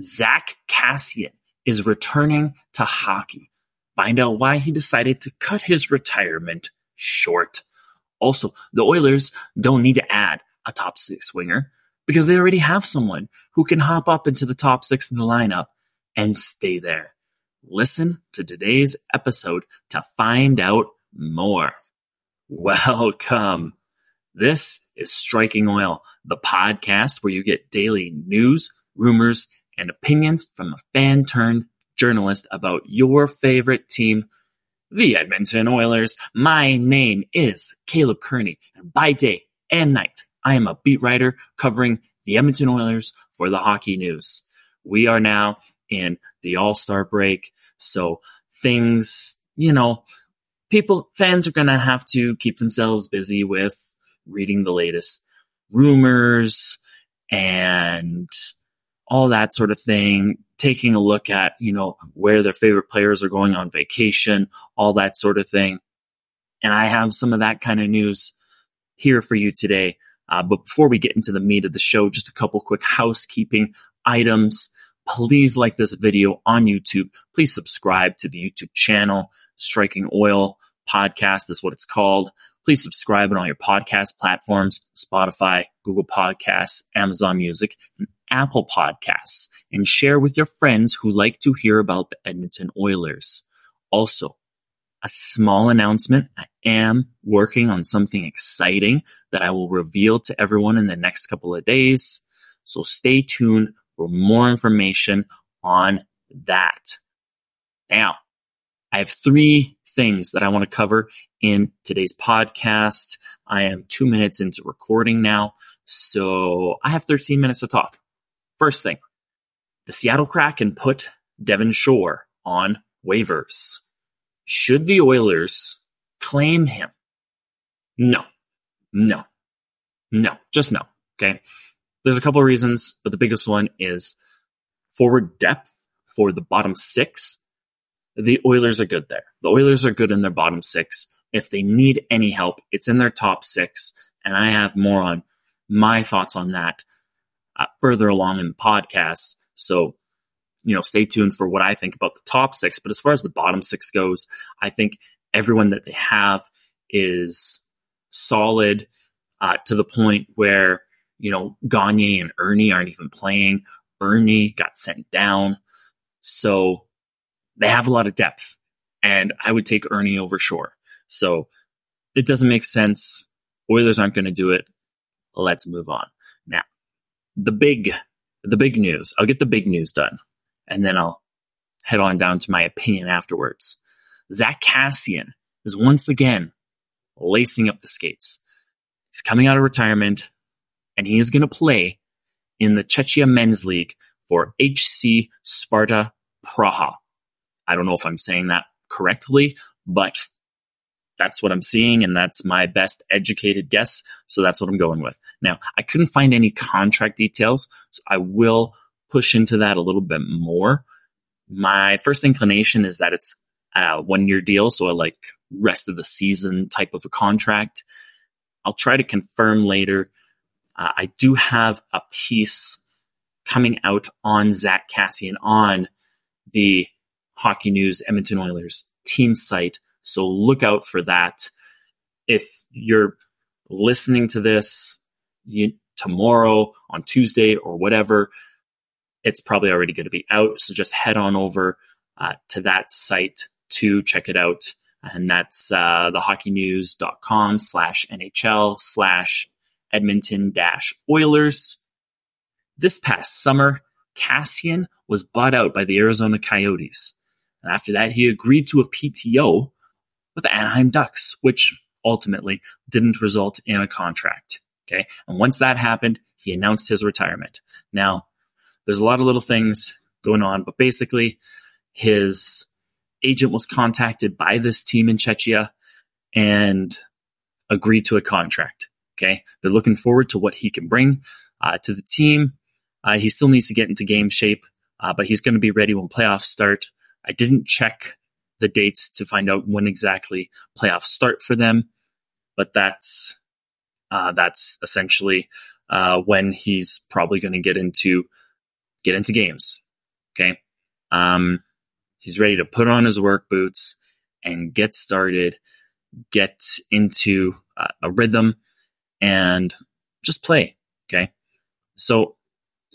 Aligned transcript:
Zack 0.00 0.56
Kassian 0.68 1.32
is 1.64 1.86
returning 1.86 2.54
to 2.74 2.84
hockey. 2.84 3.50
Find 3.96 4.18
out 4.18 4.38
why 4.38 4.58
he 4.58 4.72
decided 4.72 5.20
to 5.20 5.32
cut 5.38 5.62
his 5.62 5.90
retirement 5.90 6.70
short. 6.96 7.62
Also, 8.20 8.54
the 8.72 8.82
Oilers 8.82 9.32
don't 9.60 9.82
need 9.82 9.96
to 9.96 10.12
add 10.12 10.40
a 10.66 10.72
top 10.72 10.96
six 10.96 11.34
winger 11.34 11.70
because 12.06 12.26
they 12.26 12.36
already 12.36 12.58
have 12.58 12.86
someone 12.86 13.28
who 13.54 13.64
can 13.64 13.78
hop 13.80 14.08
up 14.08 14.26
into 14.26 14.46
the 14.46 14.54
top 14.54 14.84
six 14.84 15.10
in 15.10 15.18
the 15.18 15.24
lineup 15.24 15.66
and 16.16 16.36
stay 16.36 16.78
there. 16.78 17.14
Listen 17.64 18.20
to 18.32 18.44
today's 18.44 18.96
episode 19.12 19.64
to 19.90 20.02
find 20.16 20.58
out 20.58 20.86
more. 21.14 21.72
Welcome. 22.48 23.74
This 24.34 24.80
is 24.96 25.12
Striking 25.12 25.68
Oil, 25.68 26.02
the 26.24 26.36
podcast 26.36 27.22
where 27.22 27.32
you 27.32 27.44
get 27.44 27.70
daily 27.70 28.12
news, 28.26 28.70
rumors, 28.96 29.48
and 29.76 29.90
opinions 29.90 30.46
from 30.54 30.72
a 30.72 30.78
fan 30.92 31.24
turned 31.24 31.66
journalist 31.96 32.46
about 32.50 32.82
your 32.86 33.26
favorite 33.26 33.88
team, 33.88 34.26
the 34.90 35.16
Edmonton 35.16 35.68
Oilers. 35.68 36.16
My 36.34 36.76
name 36.76 37.24
is 37.32 37.74
Caleb 37.86 38.20
Kerney, 38.20 38.58
and 38.74 38.92
by 38.92 39.12
day 39.12 39.44
and 39.70 39.92
night, 39.92 40.24
I 40.44 40.54
am 40.54 40.66
a 40.66 40.78
beat 40.82 41.02
writer 41.02 41.36
covering 41.56 42.00
the 42.24 42.38
Edmonton 42.38 42.68
Oilers 42.68 43.12
for 43.34 43.50
the 43.50 43.58
Hockey 43.58 43.96
News. 43.96 44.42
We 44.84 45.06
are 45.06 45.20
now 45.20 45.58
in 45.88 46.18
the 46.42 46.56
All 46.56 46.74
Star 46.74 47.04
break, 47.04 47.52
so 47.78 48.20
things, 48.62 49.36
you 49.56 49.72
know, 49.72 50.04
people, 50.70 51.10
fans 51.14 51.46
are 51.46 51.52
going 51.52 51.66
to 51.66 51.78
have 51.78 52.04
to 52.06 52.36
keep 52.36 52.58
themselves 52.58 53.08
busy 53.08 53.44
with 53.44 53.90
reading 54.26 54.64
the 54.64 54.72
latest 54.72 55.22
rumors 55.72 56.78
and 57.30 58.28
all 59.12 59.28
that 59.28 59.52
sort 59.52 59.70
of 59.70 59.78
thing, 59.78 60.38
taking 60.56 60.94
a 60.94 60.98
look 60.98 61.28
at, 61.28 61.52
you 61.60 61.70
know, 61.70 61.98
where 62.14 62.42
their 62.42 62.54
favorite 62.54 62.88
players 62.88 63.22
are 63.22 63.28
going 63.28 63.54
on 63.54 63.70
vacation, 63.70 64.48
all 64.74 64.94
that 64.94 65.18
sort 65.18 65.36
of 65.36 65.46
thing. 65.46 65.78
And 66.62 66.72
I 66.72 66.86
have 66.86 67.12
some 67.12 67.34
of 67.34 67.40
that 67.40 67.60
kind 67.60 67.78
of 67.78 67.90
news 67.90 68.32
here 68.94 69.20
for 69.20 69.34
you 69.34 69.52
today. 69.52 69.98
Uh, 70.30 70.42
but 70.42 70.64
before 70.64 70.88
we 70.88 70.98
get 70.98 71.14
into 71.14 71.30
the 71.30 71.40
meat 71.40 71.66
of 71.66 71.74
the 71.74 71.78
show, 71.78 72.08
just 72.08 72.30
a 72.30 72.32
couple 72.32 72.58
quick 72.62 72.82
housekeeping 72.82 73.74
items. 74.06 74.70
Please 75.06 75.58
like 75.58 75.76
this 75.76 75.92
video 75.92 76.40
on 76.46 76.64
YouTube. 76.64 77.10
Please 77.34 77.54
subscribe 77.54 78.16
to 78.16 78.30
the 78.30 78.38
YouTube 78.38 78.72
channel, 78.72 79.30
Striking 79.56 80.08
Oil 80.14 80.56
Podcast 80.88 81.50
is 81.50 81.62
what 81.62 81.74
it's 81.74 81.84
called. 81.84 82.30
Please 82.64 82.82
subscribe 82.82 83.30
on 83.30 83.36
all 83.36 83.46
your 83.46 83.56
podcast 83.56 84.18
platforms, 84.18 84.88
Spotify, 84.96 85.64
Google 85.84 86.04
Podcasts, 86.04 86.84
Amazon 86.94 87.38
Music, 87.38 87.76
and 87.98 88.08
Apple 88.32 88.66
Podcasts 88.66 89.48
and 89.70 89.86
share 89.86 90.18
with 90.18 90.36
your 90.36 90.46
friends 90.46 90.94
who 91.00 91.10
like 91.10 91.38
to 91.40 91.52
hear 91.52 91.78
about 91.78 92.10
the 92.10 92.16
Edmonton 92.24 92.70
Oilers. 92.76 93.44
Also, 93.90 94.36
a 95.04 95.08
small 95.08 95.68
announcement. 95.68 96.28
I 96.36 96.46
am 96.64 97.08
working 97.22 97.68
on 97.68 97.84
something 97.84 98.24
exciting 98.24 99.02
that 99.30 99.42
I 99.42 99.50
will 99.50 99.68
reveal 99.68 100.18
to 100.20 100.40
everyone 100.40 100.78
in 100.78 100.86
the 100.86 100.96
next 100.96 101.26
couple 101.26 101.54
of 101.54 101.64
days. 101.64 102.22
So 102.64 102.82
stay 102.82 103.22
tuned 103.22 103.74
for 103.96 104.08
more 104.08 104.50
information 104.50 105.26
on 105.62 106.04
that. 106.46 106.98
Now, 107.90 108.16
I 108.90 108.98
have 108.98 109.10
three 109.10 109.76
things 109.94 110.30
that 110.32 110.42
I 110.42 110.48
want 110.48 110.68
to 110.68 110.76
cover 110.76 111.10
in 111.42 111.72
today's 111.84 112.14
podcast. 112.14 113.18
I 113.46 113.64
am 113.64 113.84
two 113.88 114.06
minutes 114.06 114.40
into 114.40 114.62
recording 114.64 115.20
now, 115.20 115.54
so 115.84 116.76
I 116.82 116.90
have 116.90 117.04
13 117.04 117.40
minutes 117.40 117.60
to 117.60 117.66
talk. 117.66 117.98
First 118.62 118.84
thing, 118.84 118.98
the 119.86 119.92
Seattle 119.92 120.24
Kraken 120.24 120.76
put 120.76 121.10
Devin 121.42 121.72
Shore 121.72 122.28
on 122.44 122.78
waivers. 123.04 123.80
Should 124.44 124.86
the 124.86 125.00
Oilers 125.00 125.80
claim 126.20 126.66
him? 126.66 126.90
No, 127.98 128.22
no, 128.92 129.24
no, 130.12 130.36
just 130.52 130.70
no. 130.70 130.82
Okay. 131.20 131.40
There's 132.04 132.16
a 132.16 132.20
couple 132.20 132.40
of 132.40 132.44
reasons, 132.44 132.94
but 133.02 133.10
the 133.10 133.18
biggest 133.18 133.48
one 133.48 133.68
is 133.80 134.14
forward 134.92 135.40
depth 135.40 135.72
for 136.14 136.30
the 136.30 136.40
bottom 136.40 136.76
six. 136.76 137.38
The 138.14 138.40
Oilers 138.46 138.80
are 138.80 138.86
good 138.86 139.08
there. 139.08 139.24
The 139.42 139.48
Oilers 139.48 139.84
are 139.84 139.90
good 139.90 140.12
in 140.12 140.22
their 140.22 140.30
bottom 140.30 140.62
six. 140.62 141.08
If 141.32 141.50
they 141.50 141.64
need 141.64 142.06
any 142.12 142.30
help, 142.30 142.60
it's 142.70 142.86
in 142.86 142.98
their 142.98 143.10
top 143.10 143.42
six. 143.42 143.92
And 144.24 144.36
I 144.36 144.52
have 144.52 144.76
more 144.76 145.02
on 145.02 145.24
my 145.68 146.04
thoughts 146.04 146.36
on 146.36 146.52
that 146.52 146.84
further 147.80 148.08
along 148.08 148.40
in 148.40 148.48
the 148.48 148.54
podcast. 148.54 149.36
So, 149.54 149.96
you 150.64 150.74
know, 150.74 150.82
stay 150.82 151.04
tuned 151.04 151.34
for 151.34 151.48
what 151.48 151.62
I 151.62 151.74
think 151.74 151.94
about 151.94 152.14
the 152.14 152.20
top 152.24 152.54
six. 152.54 152.78
But 152.78 152.90
as 152.90 153.00
far 153.00 153.12
as 153.12 153.22
the 153.22 153.28
bottom 153.28 153.62
six 153.62 153.90
goes, 153.90 154.26
I 154.60 154.70
think 154.70 154.98
everyone 155.34 155.70
that 155.70 155.84
they 155.84 155.92
have 155.92 156.48
is 156.90 157.60
solid 158.10 158.86
uh, 159.40 159.56
to 159.66 159.74
the 159.74 159.84
point 159.84 160.28
where, 160.34 160.82
you 161.18 161.30
know, 161.30 161.56
Gagner 161.66 162.20
and 162.20 162.32
Erne 162.38 162.72
aren't 162.72 162.90
even 162.90 163.10
playing. 163.10 163.62
Erne 164.00 164.52
got 164.56 164.78
sent 164.78 165.10
down. 165.10 165.58
So 166.20 166.86
they 167.56 167.68
have 167.68 167.86
a 167.86 167.92
lot 167.92 168.06
of 168.06 168.14
depth. 168.14 168.56
And 169.02 169.32
I 169.44 169.50
would 169.50 169.66
take 169.66 169.90
Erne 169.90 170.18
over 170.18 170.38
Shore. 170.38 170.74
So 171.08 171.48
it 172.14 172.26
doesn't 172.26 172.48
make 172.48 172.64
sense. 172.64 173.26
Oilers 173.70 173.98
aren't 173.98 174.14
going 174.14 174.26
to 174.26 174.30
do 174.30 174.50
it. 174.50 174.64
Let's 175.34 175.66
move 175.66 175.88
on. 175.88 176.06
The 177.36 177.52
big 177.52 177.92
the 178.44 178.56
big 178.56 178.76
news. 178.76 179.14
I'll 179.18 179.26
get 179.26 179.38
the 179.38 179.46
big 179.46 179.66
news 179.66 179.92
done, 179.92 180.18
and 180.68 180.84
then 180.84 180.96
I'll 180.96 181.22
head 181.82 182.00
on 182.00 182.18
down 182.18 182.38
to 182.40 182.50
my 182.50 182.62
opinion 182.62 183.08
afterwards. 183.08 183.78
Zack 184.32 184.60
Kassian 184.60 185.28
is 185.64 185.76
once 185.76 186.08
again 186.08 186.52
lacing 187.16 187.68
up 187.68 187.80
the 187.80 187.88
skates. 187.88 188.40
He's 189.12 189.22
coming 189.22 189.46
out 189.46 189.56
of 189.56 189.62
retirement, 189.62 190.30
and 190.96 191.06
he 191.06 191.18
is 191.18 191.30
going 191.30 191.42
to 191.42 191.48
play 191.48 191.98
in 192.58 192.74
the 192.74 192.84
Czechia 192.84 193.28
Men's 193.28 193.64
League 193.64 193.94
for 194.28 194.54
HC 194.60 195.28
Sparta 195.42 196.12
Praha. 196.44 196.94
I 197.66 197.74
don't 197.74 197.86
know 197.86 197.94
if 197.94 198.06
I'm 198.06 198.18
saying 198.18 198.48
that 198.48 198.64
correctly, 198.88 199.56
but 199.86 200.16
that's 201.22 201.42
what 201.42 201.52
I'm 201.52 201.62
seeing, 201.62 202.02
and 202.02 202.16
that's 202.16 202.44
my 202.44 202.66
best 202.66 203.02
educated 203.10 203.70
guess. 203.70 204.02
So 204.26 204.42
that's 204.42 204.60
what 204.60 204.68
I'm 204.68 204.78
going 204.78 205.02
with. 205.02 205.18
Now, 205.40 205.58
I 205.78 205.82
couldn't 205.82 206.08
find 206.08 206.34
any 206.34 206.50
contract 206.50 207.16
details, 207.16 207.68
so 207.90 208.02
I 208.08 208.16
will 208.16 208.74
push 209.10 209.34
into 209.34 209.58
that 209.58 209.76
a 209.76 209.82
little 209.82 210.00
bit 210.00 210.20
more. 210.26 210.84
My 211.48 211.96
first 211.98 212.24
inclination 212.24 212.84
is 212.84 212.98
that 212.98 213.12
it's 213.12 213.36
a 213.76 214.02
one 214.02 214.26
year 214.26 214.40
deal, 214.40 214.70
so 214.70 214.90
a 214.90 214.92
like 214.92 215.18
rest 215.52 215.88
of 215.88 215.96
the 215.96 216.04
season 216.04 216.68
type 216.68 216.92
of 216.92 217.04
a 217.04 217.08
contract. 217.08 217.84
I'll 218.64 218.72
try 218.72 218.96
to 218.96 219.04
confirm 219.04 219.64
later. 219.64 220.10
Uh, 220.76 220.90
I 220.96 221.06
do 221.18 221.34
have 221.34 221.82
a 221.92 222.00
piece 222.10 222.78
coming 223.46 223.78
out 223.84 224.08
on 224.24 224.54
Zack 224.54 224.88
Kassian 224.92 225.34
on 225.40 225.88
the 226.52 226.86
Hockey 227.34 227.70
News 227.70 228.02
Edmonton 228.08 228.38
Oilers 228.38 228.86
team 229.04 229.34
site 229.34 229.78
so 230.02 230.26
look 230.26 230.62
out 230.62 230.86
for 230.86 231.02
that. 231.02 231.50
If 232.26 232.64
you're 232.70 233.16
listening 233.68 234.28
to 234.28 234.40
this 234.40 234.98
you, 235.44 235.72
tomorrow, 235.96 236.72
on 236.90 237.02
Tuesday, 237.02 237.56
or 237.56 237.76
whatever, 237.76 238.30
it's 239.24 239.40
probably 239.40 239.70
already 239.70 239.92
going 239.92 240.04
to 240.04 240.10
be 240.10 240.26
out. 240.30 240.60
So 240.60 240.74
just 240.74 240.92
head 240.92 241.16
on 241.16 241.36
over 241.36 241.78
uh, 242.18 242.34
to 242.50 242.62
that 242.62 242.90
site 242.90 243.48
to 243.70 244.02
check 244.02 244.28
it 244.28 244.36
out. 244.36 244.74
And 245.02 245.28
that's 245.28 245.72
uh, 245.72 246.10
thehockeynews.com 246.14 247.58
slash 247.58 248.06
NHL 248.10 248.78
slash 248.78 249.48
Edmonton 249.92 250.52
dash 250.52 250.94
Oilers. 251.10 251.78
This 252.78 252.98
past 252.98 253.42
summer, 253.42 253.82
Kassian 254.16 254.86
was 255.08 255.24
bought 255.24 255.54
out 255.54 255.74
by 255.74 255.84
the 255.84 255.98
Arizona 255.98 256.38
Coyotes. 256.38 257.14
And 257.62 257.72
after 257.72 257.92
that, 257.92 258.12
he 258.12 258.28
agreed 258.28 258.68
to 258.68 258.80
a 258.80 258.88
PTO 258.88 259.70
with 260.34 260.44
the 260.44 260.54
Anaheim 260.54 260.90
Ducks, 260.90 261.36
which 261.40 261.80
ultimately 262.04 262.60
didn't 262.88 263.20
result 263.20 263.60
in 263.66 263.80
a 263.80 263.86
contract. 263.86 264.60
Okay. 264.88 265.06
And 265.28 265.38
once 265.38 265.58
that 265.58 265.76
happened, 265.76 266.20
he 266.36 266.52
announced 266.52 266.88
his 266.88 267.04
retirement. 267.04 267.60
Now, 267.92 268.26
there's 268.86 268.98
a 268.98 269.04
lot 269.04 269.20
of 269.20 269.26
little 269.26 269.40
things 269.40 269.98
going 270.24 270.42
on, 270.42 270.64
but 270.64 270.76
basically, 270.76 271.38
his 271.92 272.66
agent 273.22 273.52
was 273.52 273.66
contacted 273.66 274.36
by 274.36 274.58
this 274.58 274.82
team 274.82 275.08
in 275.08 275.16
Czechia 275.16 275.70
and 276.34 276.96
agreed 277.70 278.06
to 278.06 278.16
a 278.16 278.22
contract. 278.22 278.88
Okay. 279.16 279.44
They're 279.62 279.70
looking 279.70 279.96
forward 279.96 280.30
to 280.30 280.38
what 280.38 280.54
he 280.54 280.70
can 280.70 280.88
bring 280.88 281.22
uh, 281.60 281.78
to 281.84 281.94
the 281.94 282.02
team. 282.02 282.54
Uh, 283.04 283.18
he 283.18 283.28
still 283.28 283.48
needs 283.48 283.68
to 283.68 283.74
get 283.74 283.88
into 283.88 284.04
game 284.04 284.30
shape, 284.30 284.64
uh, 285.00 285.12
but 285.12 285.26
he's 285.26 285.40
going 285.40 285.54
to 285.54 285.60
be 285.60 285.70
ready 285.70 285.94
when 285.94 286.08
playoffs 286.08 286.42
start. 286.44 286.86
I 287.24 287.32
didn't 287.32 287.66
check 287.66 288.16
the 288.62 288.68
dates 288.68 289.10
to 289.10 289.26
find 289.26 289.50
out 289.50 289.68
when 289.68 289.88
exactly 289.88 290.48
playoffs 290.78 291.06
start 291.06 291.42
for 291.42 291.56
them. 291.56 291.90
But 292.56 292.72
that's 292.72 293.40
uh, 294.10 294.32
that's 294.32 294.78
essentially 294.82 295.48
uh, 295.90 296.20
when 296.20 296.52
he's 296.52 297.04
probably 297.10 297.40
going 297.40 297.52
to 297.52 297.60
get 297.60 297.76
into 297.76 298.24
get 299.04 299.16
into 299.16 299.32
games. 299.32 299.82
Okay. 300.34 300.60
Um, 301.10 301.64
he's 302.18 302.38
ready 302.38 302.56
to 302.56 302.64
put 302.64 302.88
on 302.88 303.04
his 303.04 303.20
work 303.20 303.48
boots 303.50 303.96
and 304.44 304.72
get 304.72 304.94
started, 304.94 305.58
get 306.30 306.60
into 306.90 307.56
uh, 307.76 307.88
a 308.00 308.10
rhythm 308.10 308.56
and 309.20 309.74
just 310.24 310.44
play. 310.44 310.76
Okay. 311.10 311.32
So 311.96 312.36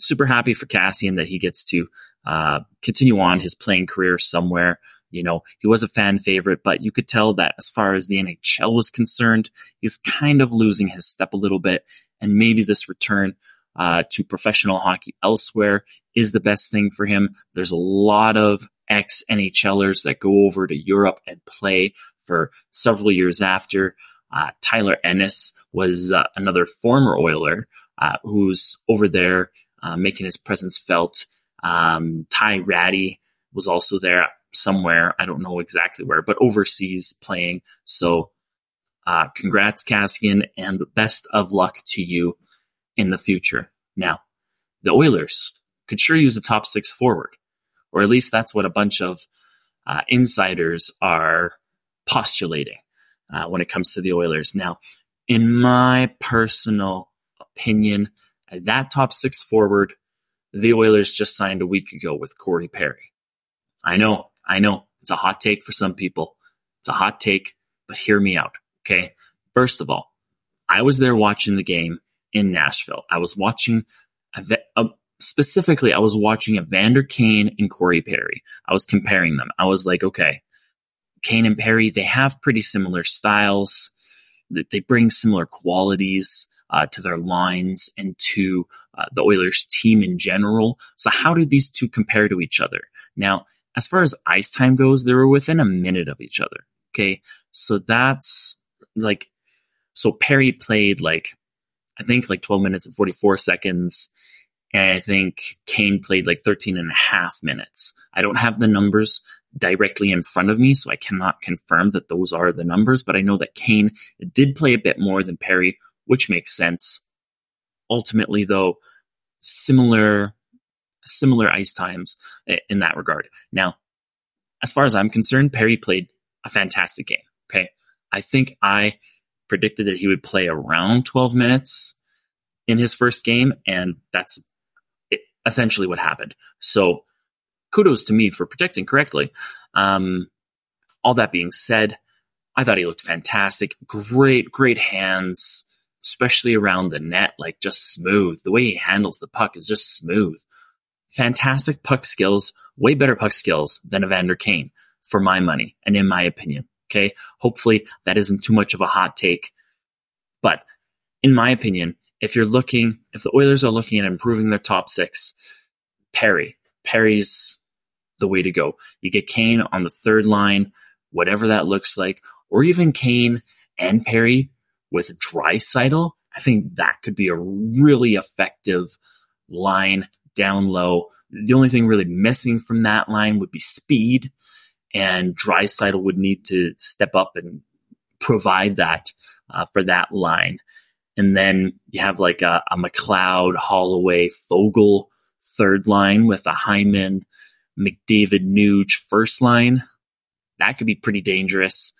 super 0.00 0.24
happy 0.24 0.54
for 0.54 0.66
Kassian 0.66 1.16
that 1.16 1.26
he 1.26 1.38
gets 1.38 1.62
to 1.64 1.88
uh, 2.26 2.60
continue 2.82 3.18
on 3.20 3.40
his 3.40 3.54
playing 3.54 3.86
career 3.86 4.18
somewhere. 4.18 4.78
You 5.10 5.22
know, 5.22 5.42
he 5.58 5.66
was 5.66 5.82
a 5.82 5.88
fan 5.88 6.18
favorite, 6.18 6.60
but 6.62 6.82
you 6.82 6.92
could 6.92 7.08
tell 7.08 7.34
that 7.34 7.54
as 7.58 7.68
far 7.68 7.94
as 7.94 8.06
the 8.06 8.22
NHL 8.22 8.74
was 8.74 8.90
concerned, 8.90 9.50
he's 9.80 9.98
kind 9.98 10.42
of 10.42 10.52
losing 10.52 10.88
his 10.88 11.06
step 11.06 11.32
a 11.32 11.38
little 11.38 11.58
bit. 11.58 11.84
And 12.20 12.34
maybe 12.34 12.64
this 12.64 12.88
return 12.88 13.36
uh, 13.76 14.02
to 14.10 14.24
professional 14.24 14.78
hockey 14.78 15.14
elsewhere 15.22 15.84
is 16.14 16.32
the 16.32 16.40
best 16.40 16.70
thing 16.70 16.90
for 16.90 17.06
him. 17.06 17.34
There's 17.54 17.70
a 17.70 17.76
lot 17.76 18.36
of 18.36 18.66
ex 18.88 19.22
NHLers 19.30 20.02
that 20.02 20.18
go 20.18 20.46
over 20.46 20.66
to 20.66 20.76
Europe 20.76 21.20
and 21.26 21.44
play 21.44 21.94
for 22.24 22.50
several 22.70 23.12
years 23.12 23.40
after. 23.40 23.94
Uh, 24.32 24.50
Tyler 24.60 24.96
Ennis 25.04 25.52
was 25.72 26.12
uh, 26.12 26.24
another 26.36 26.66
former 26.66 27.16
Oiler 27.16 27.66
uh, 27.98 28.16
who's 28.22 28.76
over 28.88 29.08
there 29.08 29.50
uh, 29.82 29.96
making 29.96 30.26
his 30.26 30.36
presence 30.36 30.76
felt. 30.76 31.26
Um, 31.62 32.26
Ty 32.30 32.58
Rattie 32.58 33.20
was 33.52 33.66
also 33.66 33.98
there 33.98 34.28
somewhere. 34.58 35.14
I 35.18 35.26
don't 35.26 35.42
know 35.42 35.60
exactly 35.60 36.04
where, 36.04 36.22
but 36.22 36.36
overseas 36.40 37.14
playing. 37.20 37.62
So, 37.84 38.30
uh, 39.06 39.28
congrats, 39.34 39.82
Kassian, 39.82 40.48
and 40.56 40.82
best 40.94 41.26
of 41.32 41.52
luck 41.52 41.78
to 41.88 42.02
you 42.02 42.36
in 42.96 43.10
the 43.10 43.18
future. 43.18 43.70
Now, 43.96 44.20
the 44.82 44.90
Oilers 44.90 45.58
could 45.86 46.00
sure 46.00 46.16
use 46.16 46.36
a 46.36 46.42
top 46.42 46.66
six 46.66 46.92
forward, 46.92 47.30
or 47.92 48.02
at 48.02 48.08
least 48.08 48.30
that's 48.30 48.54
what 48.54 48.66
a 48.66 48.70
bunch 48.70 49.00
of 49.00 49.20
uh, 49.86 50.02
insiders 50.08 50.90
are 51.00 51.52
postulating 52.06 52.78
uh, 53.32 53.46
when 53.46 53.60
it 53.60 53.68
comes 53.70 53.94
to 53.94 54.00
the 54.00 54.12
Oilers. 54.12 54.54
Now, 54.54 54.78
in 55.26 55.52
my 55.54 56.10
personal 56.20 57.10
opinion, 57.40 58.10
that 58.50 58.90
top 58.90 59.12
six 59.12 59.42
forward, 59.42 59.94
the 60.52 60.74
Oilers 60.74 61.12
just 61.12 61.36
signed 61.36 61.62
a 61.62 61.66
week 61.66 61.92
ago 61.92 62.14
with 62.14 62.38
Corey 62.38 62.68
Perry. 62.68 63.12
I 63.84 63.96
know 63.96 64.27
I 64.48 64.60
know 64.60 64.86
it's 65.02 65.10
a 65.10 65.16
hot 65.16 65.40
take 65.40 65.62
for 65.62 65.72
some 65.72 65.94
people. 65.94 66.36
It's 66.80 66.88
a 66.88 66.92
hot 66.92 67.20
take, 67.20 67.54
but 67.86 67.96
hear 67.96 68.18
me 68.18 68.36
out. 68.36 68.52
Okay. 68.86 69.14
First 69.54 69.80
of 69.80 69.90
all, 69.90 70.12
I 70.68 70.82
was 70.82 70.98
there 70.98 71.16
watching 71.16 71.56
the 71.56 71.64
game 71.64 71.98
in 72.32 72.52
Nashville. 72.52 73.02
I 73.10 73.18
was 73.18 73.36
watching 73.36 73.84
specifically, 75.20 75.92
I 75.92 75.98
was 75.98 76.16
watching 76.16 76.56
Evander 76.56 77.02
Kane 77.02 77.54
and 77.58 77.70
Corey 77.70 78.02
Perry. 78.02 78.42
I 78.66 78.72
was 78.72 78.84
comparing 78.84 79.36
them. 79.36 79.48
I 79.58 79.64
was 79.64 79.84
like, 79.84 80.04
okay, 80.04 80.42
Kane 81.22 81.46
and 81.46 81.58
Perry, 81.58 81.90
they 81.90 82.02
have 82.02 82.40
pretty 82.40 82.62
similar 82.62 83.04
styles. 83.04 83.90
They 84.50 84.80
bring 84.80 85.10
similar 85.10 85.46
qualities 85.46 86.48
uh, 86.70 86.86
to 86.86 87.02
their 87.02 87.18
lines 87.18 87.90
and 87.98 88.16
to 88.18 88.66
uh, 88.96 89.06
the 89.12 89.22
Oilers 89.22 89.66
team 89.66 90.02
in 90.02 90.18
general. 90.18 90.78
So 90.96 91.10
how 91.10 91.34
do 91.34 91.44
these 91.44 91.70
two 91.70 91.88
compare 91.88 92.28
to 92.28 92.40
each 92.40 92.60
other? 92.60 92.82
Now, 93.16 93.46
as 93.78 93.86
far 93.86 94.02
as 94.02 94.14
ice 94.26 94.50
time 94.50 94.74
goes, 94.74 95.04
they 95.04 95.14
were 95.14 95.28
within 95.28 95.60
a 95.60 95.64
minute 95.64 96.08
of 96.08 96.20
each 96.20 96.40
other. 96.40 96.66
Okay. 96.94 97.22
So 97.52 97.78
that's 97.78 98.56
like, 98.96 99.28
so 99.94 100.12
Perry 100.12 100.52
played 100.52 101.00
like, 101.00 101.30
I 101.98 102.02
think 102.02 102.28
like 102.28 102.42
12 102.42 102.60
minutes 102.60 102.86
and 102.86 102.94
44 102.94 103.38
seconds. 103.38 104.08
And 104.74 104.96
I 104.96 105.00
think 105.00 105.58
Kane 105.66 106.00
played 106.02 106.26
like 106.26 106.40
13 106.40 106.76
and 106.76 106.90
a 106.90 106.94
half 106.94 107.38
minutes. 107.42 107.94
I 108.12 108.20
don't 108.20 108.36
have 108.36 108.58
the 108.58 108.68
numbers 108.68 109.22
directly 109.56 110.10
in 110.10 110.22
front 110.22 110.50
of 110.50 110.58
me, 110.58 110.74
so 110.74 110.90
I 110.90 110.96
cannot 110.96 111.40
confirm 111.40 111.90
that 111.90 112.08
those 112.08 112.32
are 112.32 112.52
the 112.52 112.64
numbers, 112.64 113.02
but 113.02 113.16
I 113.16 113.22
know 113.22 113.38
that 113.38 113.54
Kane 113.54 113.92
did 114.34 114.56
play 114.56 114.74
a 114.74 114.78
bit 114.78 114.98
more 114.98 115.22
than 115.22 115.36
Perry, 115.36 115.78
which 116.04 116.28
makes 116.28 116.56
sense. 116.56 117.00
Ultimately, 117.88 118.44
though, 118.44 118.74
similar 119.40 120.34
similar 121.08 121.50
ice 121.50 121.72
times 121.72 122.16
in 122.68 122.80
that 122.80 122.96
regard. 122.96 123.28
Now, 123.52 123.76
as 124.62 124.72
far 124.72 124.84
as 124.84 124.94
I'm 124.94 125.10
concerned, 125.10 125.52
Perry 125.52 125.76
played 125.76 126.08
a 126.44 126.48
fantastic 126.48 127.06
game. 127.06 127.18
Okay. 127.50 127.70
I 128.12 128.20
think 128.20 128.56
I 128.62 128.98
predicted 129.48 129.86
that 129.86 129.96
he 129.96 130.06
would 130.06 130.22
play 130.22 130.48
around 130.48 131.06
12 131.06 131.34
minutes 131.34 131.94
in 132.66 132.78
his 132.78 132.94
first 132.94 133.24
game, 133.24 133.54
and 133.66 133.96
that's 134.12 134.40
essentially 135.46 135.86
what 135.86 135.98
happened. 135.98 136.34
So 136.60 137.04
kudos 137.72 138.04
to 138.04 138.12
me 138.12 138.30
for 138.30 138.46
predicting 138.46 138.86
correctly. 138.86 139.32
Um, 139.74 140.28
all 141.02 141.14
that 141.14 141.32
being 141.32 141.52
said, 141.52 141.98
I 142.56 142.64
thought 142.64 142.78
he 142.78 142.86
looked 142.86 143.02
fantastic. 143.02 143.76
Great, 143.86 144.50
great 144.50 144.78
hands, 144.78 145.64
especially 146.04 146.54
around 146.54 146.90
the 146.90 147.00
net, 147.00 147.34
like 147.38 147.60
just 147.60 147.92
smooth. 147.92 148.40
The 148.42 148.50
way 148.50 148.64
he 148.64 148.74
handles 148.74 149.18
the 149.18 149.28
puck 149.28 149.56
is 149.56 149.66
just 149.66 149.96
smooth 149.96 150.38
fantastic 151.10 151.82
puck 151.82 152.04
skills, 152.04 152.52
way 152.76 152.94
better 152.94 153.16
puck 153.16 153.32
skills 153.32 153.80
than 153.84 154.04
Evander 154.04 154.36
Kane 154.36 154.70
for 155.02 155.20
my 155.20 155.40
money 155.40 155.76
and 155.84 155.96
in 155.96 156.06
my 156.06 156.22
opinion. 156.22 156.68
Okay. 156.90 157.14
Hopefully 157.38 157.86
that 158.04 158.16
isn't 158.16 158.42
too 158.42 158.52
much 158.52 158.74
of 158.74 158.80
a 158.80 158.86
hot 158.86 159.16
take. 159.16 159.52
But 160.42 160.62
in 161.22 161.34
my 161.34 161.50
opinion, 161.50 161.96
if 162.20 162.34
you're 162.34 162.46
looking, 162.46 162.98
if 163.12 163.22
the 163.22 163.32
Oilers 163.34 163.64
are 163.64 163.70
looking 163.70 163.98
at 163.98 164.06
improving 164.06 164.50
their 164.50 164.58
top 164.58 164.88
six, 164.88 165.34
Perry, 166.12 166.56
Perry's 166.84 167.58
the 168.18 168.28
way 168.28 168.42
to 168.42 168.50
go. 168.50 168.76
You 169.00 169.10
get 169.10 169.26
Kane 169.26 169.62
on 169.72 169.84
the 169.84 169.90
third 169.90 170.26
line, 170.26 170.72
whatever 171.10 171.48
that 171.48 171.66
looks 171.66 171.96
like, 171.96 172.22
or 172.50 172.64
even 172.64 172.92
Kane 172.92 173.42
and 173.78 174.04
Perry 174.04 174.50
with 174.90 175.18
Draisaitl. 175.18 176.12
I 176.34 176.40
think 176.40 176.76
that 176.76 176.96
could 177.02 177.14
be 177.14 177.28
a 177.28 177.36
really 177.36 178.14
effective 178.14 178.86
line 179.48 180.08
down 180.38 180.68
low. 180.68 181.08
The 181.30 181.52
only 181.52 181.68
thing 181.68 181.86
really 181.86 182.06
missing 182.06 182.58
from 182.58 182.84
that 182.84 183.08
line 183.08 183.38
would 183.40 183.50
be 183.50 183.60
speed, 183.60 184.32
and 184.94 185.36
Draisaitl 185.36 186.02
would 186.02 186.16
need 186.16 186.46
to 186.46 186.72
step 186.78 187.14
up 187.14 187.32
and 187.34 187.60
provide 188.20 188.76
that 188.76 189.12
uh, 189.50 189.66
for 189.72 189.82
that 189.82 190.12
line. 190.12 190.58
And 191.16 191.36
then 191.36 191.80
you 191.90 192.00
have 192.00 192.20
like 192.20 192.42
a, 192.42 192.62
a 192.70 192.76
McLeod, 192.76 193.56
Holloway, 193.56 194.30
Foegele 194.50 195.06
third 195.42 195.86
line 195.86 196.26
with 196.26 196.46
a 196.46 196.52
Hyman, 196.52 197.26
McDavid, 197.78 198.46
Nuge 198.46 198.92
first 199.08 199.42
line. 199.42 199.82
That 200.58 200.78
could 200.78 200.86
be 200.86 200.94
pretty 200.94 201.20
dangerous, 201.20 201.92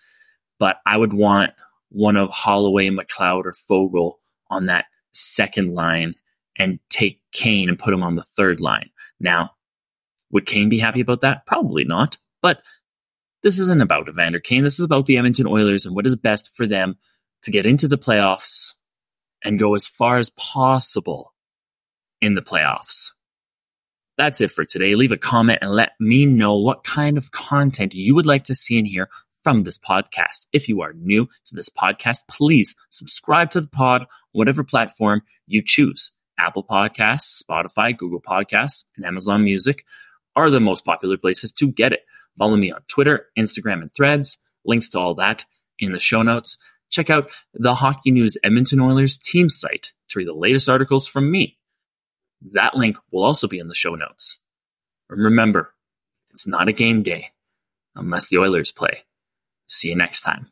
but 0.58 0.76
I 0.86 0.96
would 0.96 1.12
want 1.12 1.52
one 1.90 2.16
of 2.16 2.30
Holloway, 2.30 2.90
McLeod, 2.90 3.44
or 3.46 3.52
Foegele 3.52 4.14
on 4.50 4.66
that 4.66 4.86
second 5.12 5.74
line 5.74 6.14
and 6.58 6.80
take 6.90 7.20
Kane 7.32 7.68
and 7.68 7.78
put 7.78 7.94
him 7.94 8.02
on 8.02 8.16
the 8.16 8.22
third 8.22 8.60
line. 8.60 8.90
Now, 9.20 9.52
would 10.30 10.46
Kane 10.46 10.68
be 10.68 10.78
happy 10.78 11.00
about 11.00 11.20
that? 11.22 11.46
Probably 11.46 11.84
not. 11.84 12.18
But 12.42 12.62
this 13.42 13.58
isn't 13.58 13.82
about 13.82 14.08
Evander 14.08 14.40
Kane. 14.40 14.64
This 14.64 14.78
is 14.78 14.84
about 14.84 15.06
the 15.06 15.16
Edmonton 15.16 15.46
Oilers 15.46 15.86
and 15.86 15.94
what 15.94 16.06
is 16.06 16.16
best 16.16 16.54
for 16.54 16.66
them 16.66 16.96
to 17.42 17.50
get 17.50 17.66
into 17.66 17.88
the 17.88 17.98
playoffs 17.98 18.74
and 19.44 19.58
go 19.58 19.74
as 19.74 19.86
far 19.86 20.18
as 20.18 20.30
possible 20.30 21.34
in 22.20 22.34
the 22.34 22.42
playoffs. 22.42 23.12
That's 24.16 24.40
it 24.40 24.50
for 24.50 24.64
today. 24.64 24.96
Leave 24.96 25.12
a 25.12 25.16
comment 25.16 25.60
and 25.62 25.70
let 25.70 25.92
me 26.00 26.26
know 26.26 26.56
what 26.56 26.82
kind 26.82 27.16
of 27.16 27.30
content 27.30 27.94
you 27.94 28.16
would 28.16 28.26
like 28.26 28.44
to 28.44 28.54
see 28.54 28.76
in 28.76 28.84
here 28.84 29.08
from 29.44 29.62
this 29.62 29.78
podcast. 29.78 30.46
If 30.52 30.68
you 30.68 30.82
are 30.82 30.92
new 30.92 31.26
to 31.46 31.54
this 31.54 31.68
podcast, 31.68 32.26
please 32.28 32.74
subscribe 32.90 33.52
to 33.52 33.60
the 33.60 33.68
pod, 33.68 34.06
whatever 34.32 34.64
platform 34.64 35.22
you 35.46 35.62
choose. 35.64 36.17
Apple 36.38 36.64
Podcasts, 36.64 37.42
Spotify, 37.42 37.97
Google 37.97 38.21
Podcasts, 38.21 38.85
and 38.97 39.04
Amazon 39.04 39.45
Music 39.45 39.85
are 40.37 40.50
the 40.50 40.61
most 40.61 40.85
popular 40.85 41.16
places 41.16 41.52
to 41.52 41.71
get 41.71 41.92
it. 41.92 42.04
Follow 42.38 42.57
me 42.57 42.71
on 42.71 42.83
Twitter, 42.88 43.26
Instagram, 43.37 43.83
and 43.83 43.92
threads. 43.92 44.38
Links 44.64 44.88
to 44.90 44.99
all 44.99 45.14
that 45.16 45.45
in 45.78 45.92
the 45.92 45.99
show 45.99 46.23
notes. 46.23 46.59
Check 46.90 47.11
out 47.11 47.30
the 47.52 47.75
Hockey 47.75 48.11
News 48.11 48.37
Edmonton 48.42 48.80
Oilers 48.80 49.18
team 49.18 49.49
site 49.49 49.92
to 50.09 50.18
read 50.18 50.28
the 50.28 50.33
latest 50.33 50.68
articles 50.68 51.07
from 51.07 51.30
me. 51.30 51.59
That 52.52 52.76
link 52.76 52.97
will 53.11 53.25
also 53.25 53.49
be 53.49 53.59
in 53.59 53.68
the 53.68 53.75
show 53.75 53.95
notes. 53.95 54.38
And 55.11 55.23
remember, 55.23 55.75
it's 56.30 56.47
not 56.47 56.68
a 56.68 56.73
game 56.73 57.02
day 57.02 57.33
unless 57.95 58.28
the 58.28 58.38
Oilers 58.38 58.73
play. 58.73 59.04
See 59.66 59.88
you 59.88 59.97
next 59.97 60.23
time. 60.23 60.50